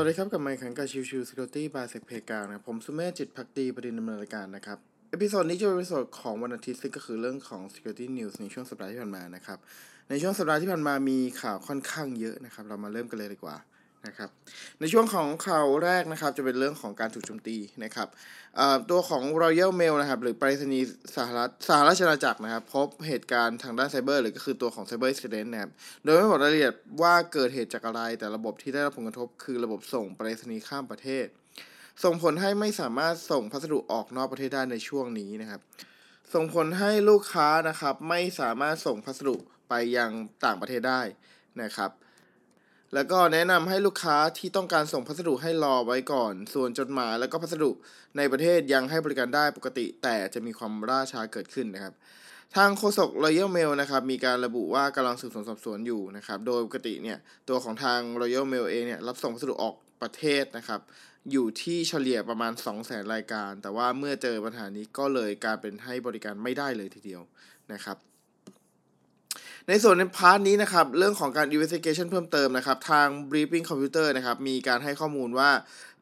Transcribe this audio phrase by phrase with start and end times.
[0.00, 4.78] สวัสดีครับกับไมค์ขังกับชิวชิว Security by s e c p a y กางนะครับผมสุเมธจิตพักดีประเด็นดำเนินรายการนะครับ
[5.10, 9.58] episode นี้จะเป็น episode ของวันอาทิตย์ซึ่งก็คือเรื่องของ Security News ในช่วงสัปดาห์ที่ผ่านมานะครับ
[10.10, 13.56] ในช่วงสัปดาห์ที่ผ่านมามีข่าวค่อนข้างเยอะนะครับ เรามาเริ่มกันเลยดีกว่า
[14.06, 14.30] นะครับ
[14.80, 18.08] ในช่วงของข่าวแรกนะครับจะเป็นเรื่องของการถูกโจมตีนะครับ
[18.90, 20.86] ตัวของ Royal Mail นะครับหรือไปรษณีย์
[21.16, 25.70] สหรัฐสหราชอาณาจักรนะครับ พบเหตุการณ์ทางด้านไซเบอร์หรือก็คือตัวของ Cyber Incident นะครับ
[26.04, 31.26] โดยไม่บอกรายละเอียดว่าเกิดเหตุจากอะไรแต่ระบบที่ได้รับผลกระทบคือระบบส่งไปรษณีย์ข้ามประเทศ
[32.04, 35.60] ส่งผลให้ไม่สามารถส่งพัสดุออกนอกประเทศได้ในช่วงนี้นะครับ
[36.34, 39.36] ส่งผลให้ลูกค้านะครับไม่สามารถส่งพัสดุ
[39.68, 40.10] ไปยัง
[40.44, 41.02] ต่างประเทศได้
[41.62, 41.90] นะครับ
[42.94, 47.70] แล้วก็แนะนำให้ลูกค้าที่ต้องการส่งพัสดุให้รอไว้ก่อน ส่วนจดหมายแล้วก็พัสดุ
[48.16, 51.94] ในประเทศยังให้บริการได้ปกติ แต่จะมีความล่าช้าเกิดขึ้นนะครับ
[52.56, 60.80] ทางโฆษก Royal Mail นะครับมีการระบุว่ากำลังสืบสวนสอบสวนอยู่นะครับ โดยปกติเนี่ยตัวของทาง Royal Mail เองเนี่ยรับส่งพัสดุออกประเทศนะครับ
[61.30, 67.22] อยู่ที่เฉลี่ยประมาณ 2 0 0 0 0 0รายการ แต่ว่าเมื่อเจอปัญหานี้ก็เลยการเป็นให้บริการไม่ได้เลยทีเดียว
[67.72, 67.96] นะครับ
[69.68, 75.50] ในส่วนในพาร์ทนี้นะครับ เรื่องของการ investigation เพิ่มเติมนะครับ ทาง briefing computer นะครับ มีการให้ข้อมูลว่า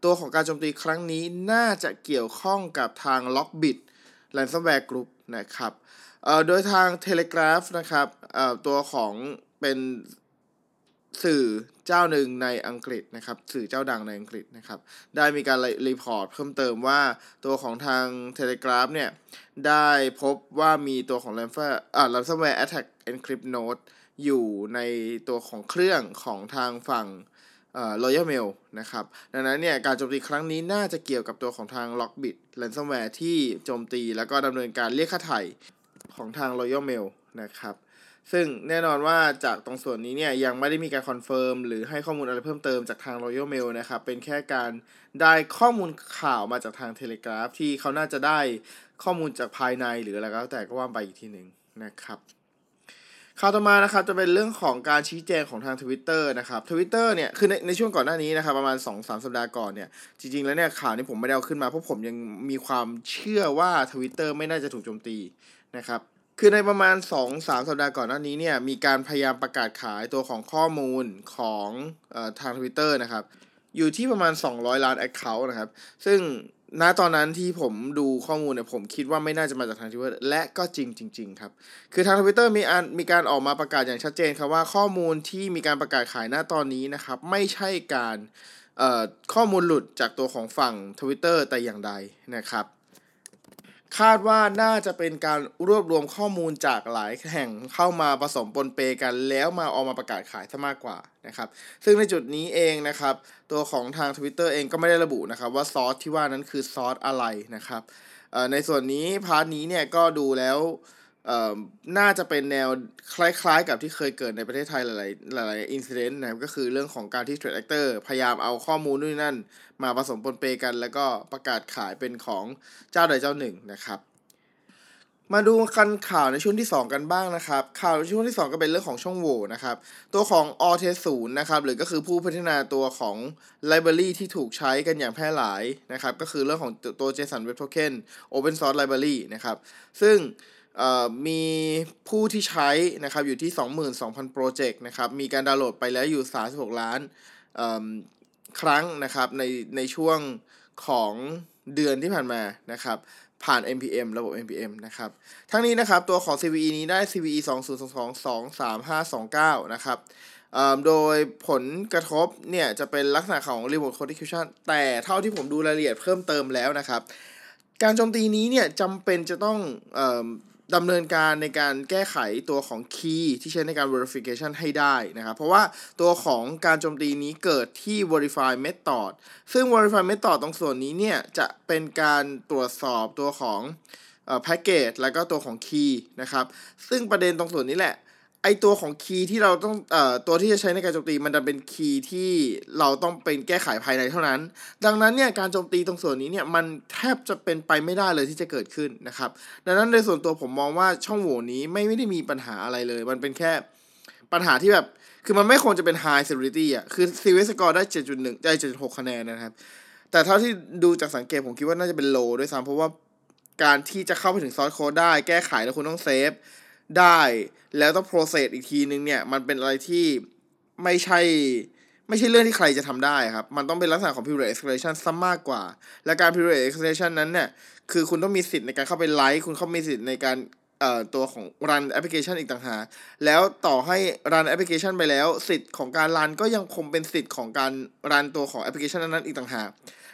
[0.05, 3.79] ตัวของการโจมตีครั้งนี้น่าจะเกี่ยวข้องกับทาง lockbit
[4.37, 5.73] ransomware group นะครับ
[6.47, 8.07] โดยทาง telegraph นะครับ
[8.67, 9.13] ตัวของ
[9.61, 9.79] เป็น
[11.25, 11.45] สื่อ
[11.87, 14.79] เจ้าหนึ่งในอังกฤษนะครับ สื่อเจ้าดังในอังกฤษนะครับ
[15.17, 15.59] ได้มีการ
[15.89, 17.01] report เพิ่มเติมว่า
[17.45, 18.05] ตัวของทาง
[18.39, 19.11] Telegraph เนี่ย
[19.67, 19.89] ได้
[20.23, 23.83] พบว่ามีตัวของ ransomware อ่า ransomware attack encrypt note
[24.25, 24.81] อยู่ใน
[25.29, 27.07] ตัวของเครื่องของทางฝั่ง
[27.75, 28.49] เอ่อ Royal Mail
[28.81, 35.41] นะครับ ดังนั้นเนี่ย การโจมตีครั้งนี้น่าจะเกี่ยวกับตัวของทาง Lockbit ransomware ที่โจมตีแล้วก็ดำเนินการเรียกค่าไถ่
[36.17, 37.05] ของทาง Royal Mail
[37.43, 37.75] นะครับ
[38.33, 44.71] ซึ่งแน่นอนว่าจากตรงส่วนนี้เนี่ยยังไม่ได้มีการ confirm หรือให้ข้อมูลอะไรเพิ่มเติมจากทาง Royal Mail นะครับ เป็นแค่การ
[45.21, 45.91] ได้ข้อมูล
[46.21, 48.41] ข่าวมาจากทาง Telegraph ที่เขาน่าจะได้
[49.05, 51.47] ข้อมูลจากภายในหรืออะไรก็แล้วแต่ก็ว่าไปอีกทีหนึ่ง
[51.85, 52.19] นะครับ
[53.41, 59.89] ข่าวต่อมานะครับจะเป็นเรื่องของการชี้แจงของทาง Twitter นะครับ Twitter เนี่ยคือในในช่วงก่อนหน้านี้นะครับประมาณ 2-3สัปดาห์ก่อนเนี่ย
[60.21, 62.17] จริงๆแล้วเนี่ยข่าวนี้ผมไม่ได้เอาขึ้นมาเพราะผมยัง
[62.51, 65.17] มีความเชื่อว่า Twitter ไม่น่าจะถูกโจมตี
[65.77, 66.01] นะครับ
[66.41, 71.05] คือในประมาณ 2-3สสัปดาห์ก่อนหน้านี้เนี่ยมีการพยายามประกาศขายตัวของข้อมูล
[71.37, 71.69] ของ
[72.15, 73.25] อทาง Twitter นะครับ
[73.77, 75.71] อยู่ที่ประมาณ 200 ล้าน Account นะครับ
[76.07, 76.21] ซึ่ง
[76.81, 81.53] ณตอนนั้นที่ผมดูข้อมูลเนี่ยผมคิดว่าไม่น่าจะมาจากทางทวิตเตอร์และก็จริงจริงๆครับ
[81.93, 88.17] คือทางทวิตเตอร์มีอันมีการออกมาประกาศอย่างชัดเจนครับว่าข้อมูลที่มีการประกาศขายณตอนนี้นะครับ ไม่ใช่การ
[89.35, 91.93] ข้อมูลหลุดจากตัวของฝั่งทวิตเตอร์แต่อย่างใด
[92.37, 92.67] นะครับ
[93.99, 101.49] คาดว่าน่าจะเป็นการรวบรวมข้อมูลจากหลายแห่งเข้ามาผสมปนเปกัน แล้วมาออกมาประกาศขายซะมากกว่านะครับ
[101.85, 103.15] ซึ่งในจุดนี้เองนะครับ
[103.51, 107.25] ตัวของทาง Twitter เองก็ไม่ได้ระบุนะครับ ว่า source ที่ว่านั้นคือ source อะไร
[107.57, 107.83] นะครับ
[108.53, 110.59] ในส่วนนี้ part นี้เนี่ยก็ดูแล้ว
[111.99, 112.69] น่าจะเป็นแนว
[113.15, 119.37] คล้ายๆ กับที่เคยเกิดในประเทศไทยหลายๆหลายๆ incident นะครับก็คือเรื่องของการที่ threat actor พยายามเอาข้อมูลนู่นนั่น
[119.83, 122.45] มาผสมปนเปกัน แล้วก็ประกาศขายเป็นของ
[122.93, 124.01] เจ้าใดเจ้าหนึ่งนะครับ
[125.35, 129.77] มาดูคันข่าวในช่วงที่ 2 กันบ้างนะครับ ข่าวในช่วงที่ 2 ก็เป็นเรื่องของช่องโหว่นะครับ
[130.15, 133.17] ตัวของ a u t ศูนย์นะครับ หรือก็คือผู้พัฒนาตัวของ
[133.71, 135.63] Library ที่ถูกใช้กันอย่างแพร่หลาย
[135.93, 137.93] นะครับ ก็คือเรื่องของตัว JSON Web Token
[138.35, 139.57] Open Source Library นะครับ
[140.01, 140.17] ซึ่ง
[141.27, 141.43] มี
[142.09, 142.71] ผู้ที่ใช้
[143.05, 143.53] นะครับอยู่ที่
[143.93, 146.23] 22,000 โปรเจกต์นะครับ มีการดาวน์โหลดไปแล้วอยู่
[146.53, 147.01] 36 ล้าน
[148.61, 149.43] ครั้งนะครับใน
[149.77, 150.19] ในช่วง
[150.87, 151.13] ของ
[151.75, 152.43] เดือนที่ผ่านมา
[152.73, 152.99] นะครับ
[153.45, 155.11] ผ่าน npm ระบบ npm นะครับ
[155.51, 157.39] ทั้งนี้นะครับตัวของ CVE นี้ได้ CVE
[159.57, 159.99] 2022-23529 นะครับ
[160.87, 161.17] โดย
[161.49, 161.63] ผล
[161.93, 167.01] กระทบเนี่ยจะเป็นลักษณะของ remote code execution แต่เท่าที่ผมดูรายละเอียดเพิ่มเติมแล้วนะครับ
[167.83, 169.59] การโจมตีนี้เนี่ยจำเป็นจะต้อง
[170.75, 172.17] ดำเนินการในการแก้ไข
[172.51, 175.63] ตัวของคีย์ที่ใช้ในการ verification ให้ได้นะครับ เพราะว่า
[176.01, 179.11] ตัวของการโจมตีนี้เกิดที่ verify method
[179.53, 183.61] ซึ่ง verify method ตรงส่วนนี้เนี่ยจะเป็นการตรวจสอบตัวของ
[184.43, 186.45] แพ็กเกจแล้วก็ตัวของคีย์นะครับ
[186.89, 187.95] ซึ่งประเด็นตรงส่วนนี้แหละ
[188.43, 192.31] ไอตัวของคีย์ที่เราต้องเอ่อตัวที่จะใช้ในการโจมตีมันจะเป็นคีย์ที่
[192.79, 194.41] เราต้องเป็นแก้ไขภายในเท่านั้น
[194.85, 199.31] ดังนั้นเนี่ยการโจมตีตรงส่วนนี้เนี่ยมันแทบจะเป็นไปไม่ได้เลยที่จะเกิดขึ้นนะครับ
[199.67, 203.53] ดังนั้นในส่วนตัวผมมองว่าช่องโหว่นี้ไม่ไม่ได้มีปัญหาอะไรเลย มันเป็นแค่
[204.33, 204.87] ปัญหาที่แบบ
[205.25, 207.83] คือมันไม่ควรจะเป็น high severity อะคือ CV score ได้
[208.15, 209.53] 7.1ได้7.6คะแนนนะครับ
[210.11, 210.51] แต่เท่าที่
[210.85, 212.89] ดูจากสังเกตผมคิดว่าน่าจะเป็น low ด้วยซ้ำเพราะว่า
[213.63, 216.33] การที่จะเข้าไปถึงซอสโค้ดได้แก้ไขแล้วคุณต้องเซฟ
[216.99, 217.21] ได้
[217.79, 220.07] แล้วต้อง process อีกทีนึงเนี่ยมันเป็นอะไรที่
[220.85, 221.21] ไม่ใช่
[222.09, 225.63] ไม่ใช่เรื่องที่ใครจะทำได้ครับ มันต้องเป็นลักษณะของ period escalation ซะมากกว่า
[226.07, 227.49] และการ period escalation นั้นเนี่ย
[227.93, 230.37] คือคุณต้องมีสิทธิ์ในการเข้าไปไลค์ คุณเข้ามีสิทธิ์ในการ
[230.81, 232.85] เอ่อตัวของ run application อีกต่างหาก
[233.25, 233.99] แล้วต่อให้
[234.33, 237.73] run application ไปแล้ว สิทธิ์ของการ run ก็ยังคงเป็นสิทธิ์ของการ
[238.11, 239.69] run ตัวของ application นั้นๆอีกต่างหาก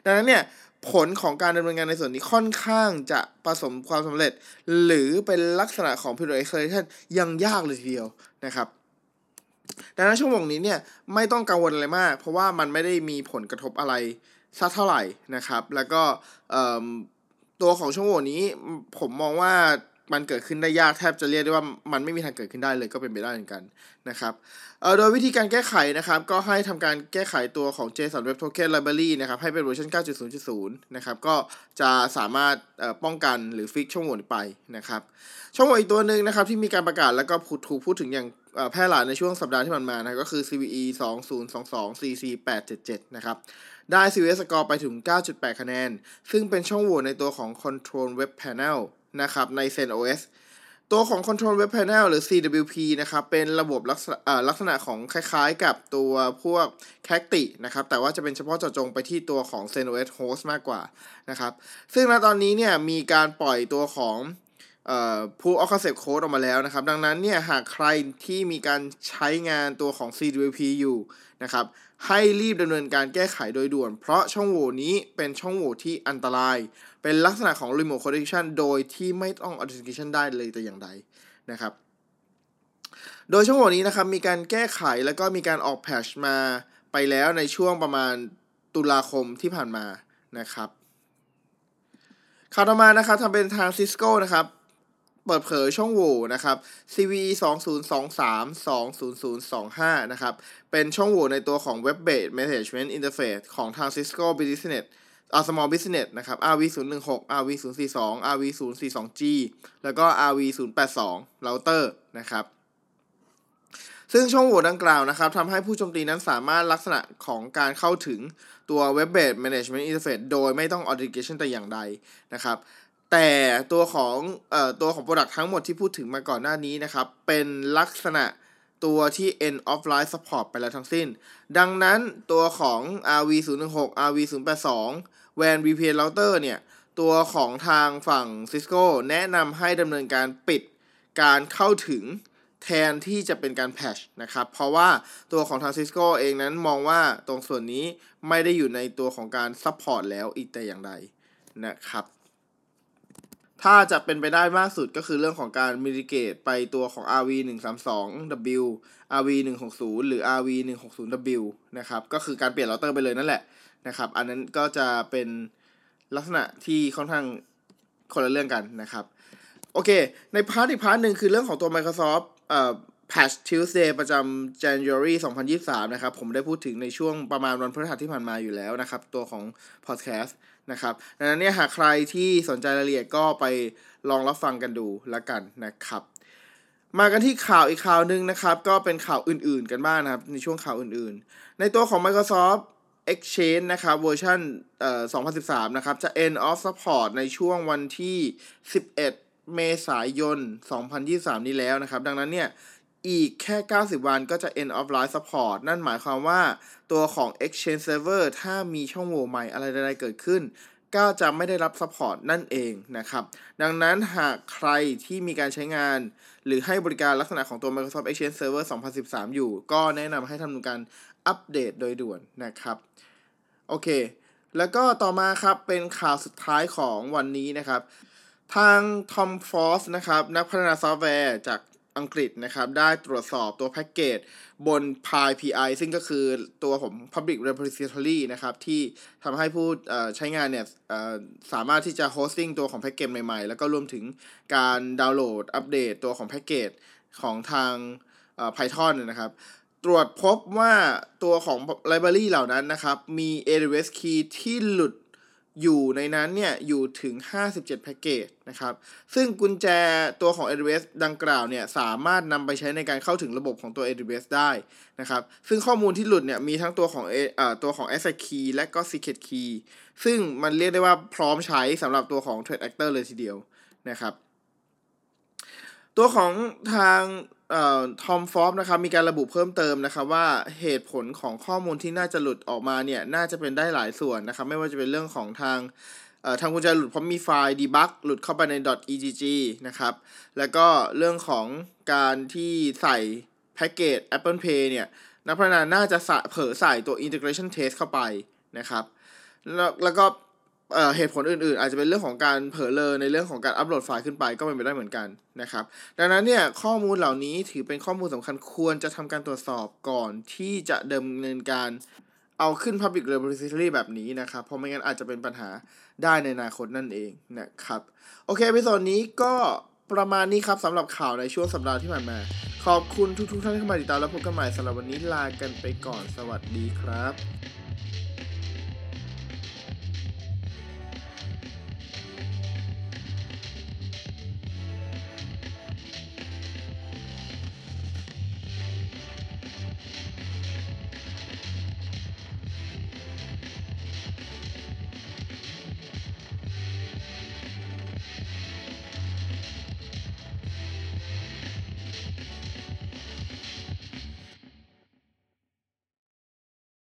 [0.04, 0.42] ดังนั้นเนี่ย
[0.90, 4.32] ผลของการดำเนินงานในส่วนนี้ค่อนข้างจะประสมความสำเร็จ
[4.84, 6.84] หรือเป็นลักษณะของ period acceleration
[7.18, 8.06] ยังยากเลยทีเดียว
[8.44, 8.68] นะครับ
[9.96, 10.78] ดังนั้นช่วงวงนี้เนี่ย
[11.14, 13.94] ไม่ต้องกังวลอะไรมาก เพราะว่ามันไม่ได้มีผลกระทบอะไร
[14.58, 15.02] สักเท่าไหร่
[15.36, 16.02] นะครับ แล้วก็
[17.62, 18.42] ตัวของช่องโหว่นี้
[18.98, 19.54] ผมมองว่า
[20.12, 23.62] มันเกิดขึ้นได้ยากแทบจะเรียกได้ว่ามันไม่มีทางเกิดขึ้นได้เลยก็เป็นไปได้เหมือนกัน
[24.08, 24.32] นะครับ
[24.82, 29.88] เอ่อโดยวิธีการแก้ไขนะครับ ก็ให้ทำการแก้ไขตัวของ JSON Web Token Library นะครับ ให้เป็นเวอร์ชัน
[30.34, 31.34] 9.0.0 นะครับ ก็
[31.80, 32.54] จะสามารถ
[33.04, 34.36] ป้องกันหรือ fix ช่องโหว่ไป
[34.76, 35.02] นะครับ
[35.56, 37.34] ช่องโหว่อีกตัวหนึ่งนะครับที่มีการประกาศแล้วก็
[37.68, 38.26] ถูกพูดถึงอย่าง
[38.72, 40.82] แพร่หลายในช่วงสัปดาห์ที่ผ่านมานะก็คือ CVE
[41.42, 42.24] 2022 CC
[42.70, 43.36] 877 นะครับ
[43.92, 44.94] ได้ CVS score ไปถึง
[45.26, 45.90] 9.8 คะแนน
[46.30, 48.78] ซึ่งเป็นช่องโหว่ในตัวของ Control Web Panel
[49.22, 50.20] นะครับใน ZenOS
[50.92, 54.18] ตัวของ Control Web Panel หรือ CWP นะครับเป็นระบบลักษณะ
[54.48, 56.12] ลักษณะของคล้ายๆกับตัว
[56.44, 56.66] พวก
[57.08, 60.80] c a c t i นะครับแต่ว่าจะเป็นเฉพาะเจาะจงไปที่ตัวของ ZenOS Host มากกว่า
[61.30, 61.52] นะครับ
[61.94, 64.16] ซึ่งณตอนนี้เนี่ยมีการปล่อยตัวของ
[65.40, 67.86] proof of concept code ออกมาแล้วนะครับ ดังนั้นเนี่ยหากใคร
[68.24, 70.98] ที่มีการใช้งานตัวของ CWP อยู่
[71.42, 71.64] นะครับ
[72.06, 76.58] ให้รีบดำเนินการแก้ไขโดยด่วน เพราะช่องโหว่นี้เป็นช่องโหว่ที่อันตราย
[77.02, 80.88] เป็นลักษณะของ remote connection โดยที่ไม่ต้อง authentication ได้เลยแต่อย่างใด
[81.50, 81.72] นะครับ
[83.30, 86.36] โดยช่องโหว่นี้นะครับมีการแก้ไขแล้วก็มีการออก patch มา
[86.92, 88.14] ไปแล้วในช่วงประมาณ
[88.74, 89.86] ตุลาคมที่ผ่านมา
[90.38, 90.68] นะครับ
[92.54, 94.46] ข่าวต่อมานะครับทำเป็นทาง Cisco นะครับ
[95.26, 96.56] เปิดเผยช่องโหว่นะครับ
[96.94, 97.12] CV
[97.92, 98.42] 2023
[100.00, 100.34] 20025 นะครับ
[100.70, 104.84] เป็นช่องโหว่ในตัวของ Web Based Management Interface ของทาง Cisco Business
[105.34, 106.62] อา Small Business นะครับ RV
[107.00, 109.22] 016 RV 042 RV 042G
[109.84, 110.40] แล้วก็ RV
[110.96, 111.84] 082 Router
[112.18, 112.44] นะครับ
[114.12, 118.20] ซึ่งช่องโหว่ดังกล่าวนะครับทำให้ผู้โจมตีนั้นสามารถลักษณะของการเข้าถึง
[118.70, 121.78] ตัว Web Based Management Interface โดยไม่ต้อง Authentication แต่อย่างใด
[122.34, 122.56] นะครับ
[123.12, 123.28] แต่
[123.72, 124.16] ตัวของ
[124.50, 127.46] เอ่อตัวของ Product ทั้งหมดที่พูดถึงมาก่อนหน้านี้นะครับ เป็น
[127.78, 128.24] ลักษณะ
[128.84, 131.06] ตัวที่ end of life support ไปแล้วทั้งสิ้น
[131.58, 132.00] ดังนั้น
[132.32, 132.80] ตัวของ
[133.20, 136.58] RV 0 1 6 RV 0 8 2 WAN VPN router เนี่ย
[137.00, 140.62] ตัวของทางฝั่ง Cisco แนะนำให้ดำเนินการปิด
[141.22, 142.04] การเข้าถึง
[142.64, 144.88] แทนที่จะเป็นการแพชนะครับ เพราะว่า
[145.32, 147.84] ตัวของทาง Cisco เองนั้นมองว่าตรงส่วนนี้
[148.28, 150.92] ไม่ได้อยู่ในตัวของการ support แล้วอีกแต่อย่างใด
[151.64, 152.04] นะครับ
[153.64, 158.64] ถ้าจะเป็นไปได้มากสุดก็คือเรื่องของการ migrate ไปตัวของ RV 1 3 2 W
[159.18, 161.42] RV 1 6 0หรือ RV 1 6 0 W
[161.78, 163.42] นะครับ ก็คือการเปลี่ยนเราเตอร์ไปเลยนั่นแหละ
[163.88, 165.28] นะครับ อันนั้นก็จะเป็น
[166.16, 167.24] ลักษณะที่ค่อนข้าง
[168.14, 169.04] คนละเรื่องกันนะครับ
[169.74, 169.90] โอเค
[170.34, 172.72] ใน part อีก part หนึ่งคือเรื่องของตัว Microsoft เอ่อ
[173.12, 175.14] Patch Tuesday ประจำ January
[175.54, 179.42] 2023 นะครับ ผมได้พูดถึงในช่วงประมาณวันพฤหัสที่ผ่านมาอยู่แล้วนะครับ ตัวของ
[179.86, 180.32] podcast
[180.72, 183.44] นะครับดังนั้นเนี่ยหากใครที่สนใจรายละเอียดก็ไป
[184.10, 186.02] ลองรับฟังกันดูล้วกันนะครับ
[186.98, 192.60] มากันที่ข่าวอีกข่าวหนึ่งนะครับ ก็เป็นข่าวอื่นๆกันบ้างนะครับ ในช่วงข่าวอื่นๆ ในตัวของ Microsoft
[193.12, 194.40] Exchange นะครับเวอร์ชัน
[194.80, 195.02] เอ่อ
[195.40, 198.18] 2013 นะครับ จะ end of support ในช่วงวันที่
[198.86, 200.38] 11 เมษายน
[200.92, 202.48] 2023 นี้แล้วนะครับ ดังนั้นเนี่ย
[203.08, 206.42] อีกแค่ 90 วันก็จะ end of life support นั่นหมายความว่า
[206.92, 210.42] ตัวของ exchange server ถ้ามีช่องโหว่ใหม่อะไรใดๆเกิดขึ้น
[210.96, 213.24] ก็จะไม่ได้รับ support นั่นเองนะครับ
[213.62, 214.68] ดังนั้นหากใคร
[215.04, 215.98] ที่มีการใช้งาน
[216.46, 218.64] หรือให้บริการลักษณะของตัว Microsoft Exchange Server
[219.00, 220.80] 2013 อยู่ ก็แนะนำให้ทำการ
[221.26, 222.76] อัปเดตโดยด่วนนะครับ
[223.68, 223.88] โอเค
[224.56, 227.80] แล้วก็ต่อมาครับเป็นข่าวสุดท้ายของวันนี้นะครับ
[228.56, 228.80] ทาง
[229.12, 231.60] Tom Forbes นะครับ นักพัฒนาซอฟต์แวร์จาก
[231.98, 234.18] อังกฤษนะครับ ได้ตรวจสอบตัวแพ็กเกจ
[234.66, 236.24] บน PyPI ซึ่งก็คือ
[236.64, 238.80] ตัวผม Public Repository นะครับ ที่
[239.24, 239.66] ทำให้ผู้
[240.16, 240.66] ใช้งานเนี่ย
[241.52, 244.04] สามารถที่จะ hosting ตัวของแพ็กเกจใหม่ๆ แล้วก็รวมถึง
[244.54, 246.70] การดาวน์โหลดอัปเดตตัวของแพ็กเกจ
[247.22, 247.74] ของทาง
[248.56, 249.30] Python นะครับ
[249.84, 250.74] ตรวจพบว่า
[251.24, 251.58] ตัวของ
[251.90, 254.94] library เหล่านั้นนะครับ มี AWS key ที่หลุด
[255.62, 257.14] อยู่ในนั้นเนี่ยอยู่ถึง
[257.48, 258.74] 57 แพ็กเกจนะครับ
[259.14, 259.66] ซึ่งกุญแจ
[260.22, 264.50] ตัวของ AWS ดังกล่าวเนี่ยสามารถนำไปใช้ในการเข้าถึงระบบของตัว AWS ได้
[265.00, 269.50] นะครับ ซึ่งข้อมูลที่หลุดเนี่ยมีทั้งตัวของเอ่อตัวของ ASIC key และก็ Secret key
[270.04, 273.36] ซึ่งมันเรียกได้ว่าพร้อมใช้สำหรับตัวของ Threat Actor เลยทีเดียว
[273.90, 274.12] นะครับ
[275.96, 276.32] ตัวของ
[276.74, 277.02] ทาง
[278.02, 280.26] ทอมฟอสนะครับมีการระบุเพิ่มเติมนะครับว่า
[280.60, 285.58] เหตุผลของข้อมูลที่น่าจะหลุดออกมาเนี่ยน่าจะเป็นได้หลายส่วนนะครับไม่ว่าจะเป็นเรื่องของทาง
[286.40, 288.54] ทางกุญแจหลุดเพราะมีไฟล์ debug หลุดเข้าไปใน
[288.92, 289.22] .egg
[289.66, 289.94] นะครับ
[290.38, 291.46] แล้วก็เรื่องของ
[291.92, 292.96] การที่ใส่
[293.54, 294.86] แพ็กเกจ Apple Pay เนี่ย
[295.26, 295.98] นักพัฒนาน่าจะ
[296.30, 298.00] เผลอใส่ตัว integration test เข้าไป
[298.58, 298.84] นะครับ
[299.54, 300.04] แล้วแล้วก็
[300.72, 305.06] เอ่อเหตุผลอื่นๆ อาจจะเป็นเรื่องของการเผลอเลอในเรื่องของการอัปโหลดไฟล์ขึ้นไปก็เป็นไปได้เหมือนกัน
[305.40, 305.64] นะครับ
[305.98, 311.68] ดังนั้นเนี่ยข้อมูลเหล่านี้ถือเป็นข้อมูลสำคัญควรจะทำการตรวจสอบก่อนที่จะดำเนินการ
[312.40, 315.48] เอาขึ้น Public Repository แบบนี้นะครับ เพราะไม่งั้นอาจจะเป็นปัญหา
[316.02, 317.80] ได้ในอนาคตนั่นเองนะครับ
[318.26, 319.34] โอเคในส่วนนี้ก็
[319.92, 322.18] ประมาณนี้ครับสำหรับข่าวในช่วงสัปดาห์ที่ผ่านมา
[322.66, 327.63] ขอบคุณทุกๆท่านที่เข้ามาติดตามและพบกันใหม่สำหรับวันนี้ลากันไปก่อนสวัสดีครับ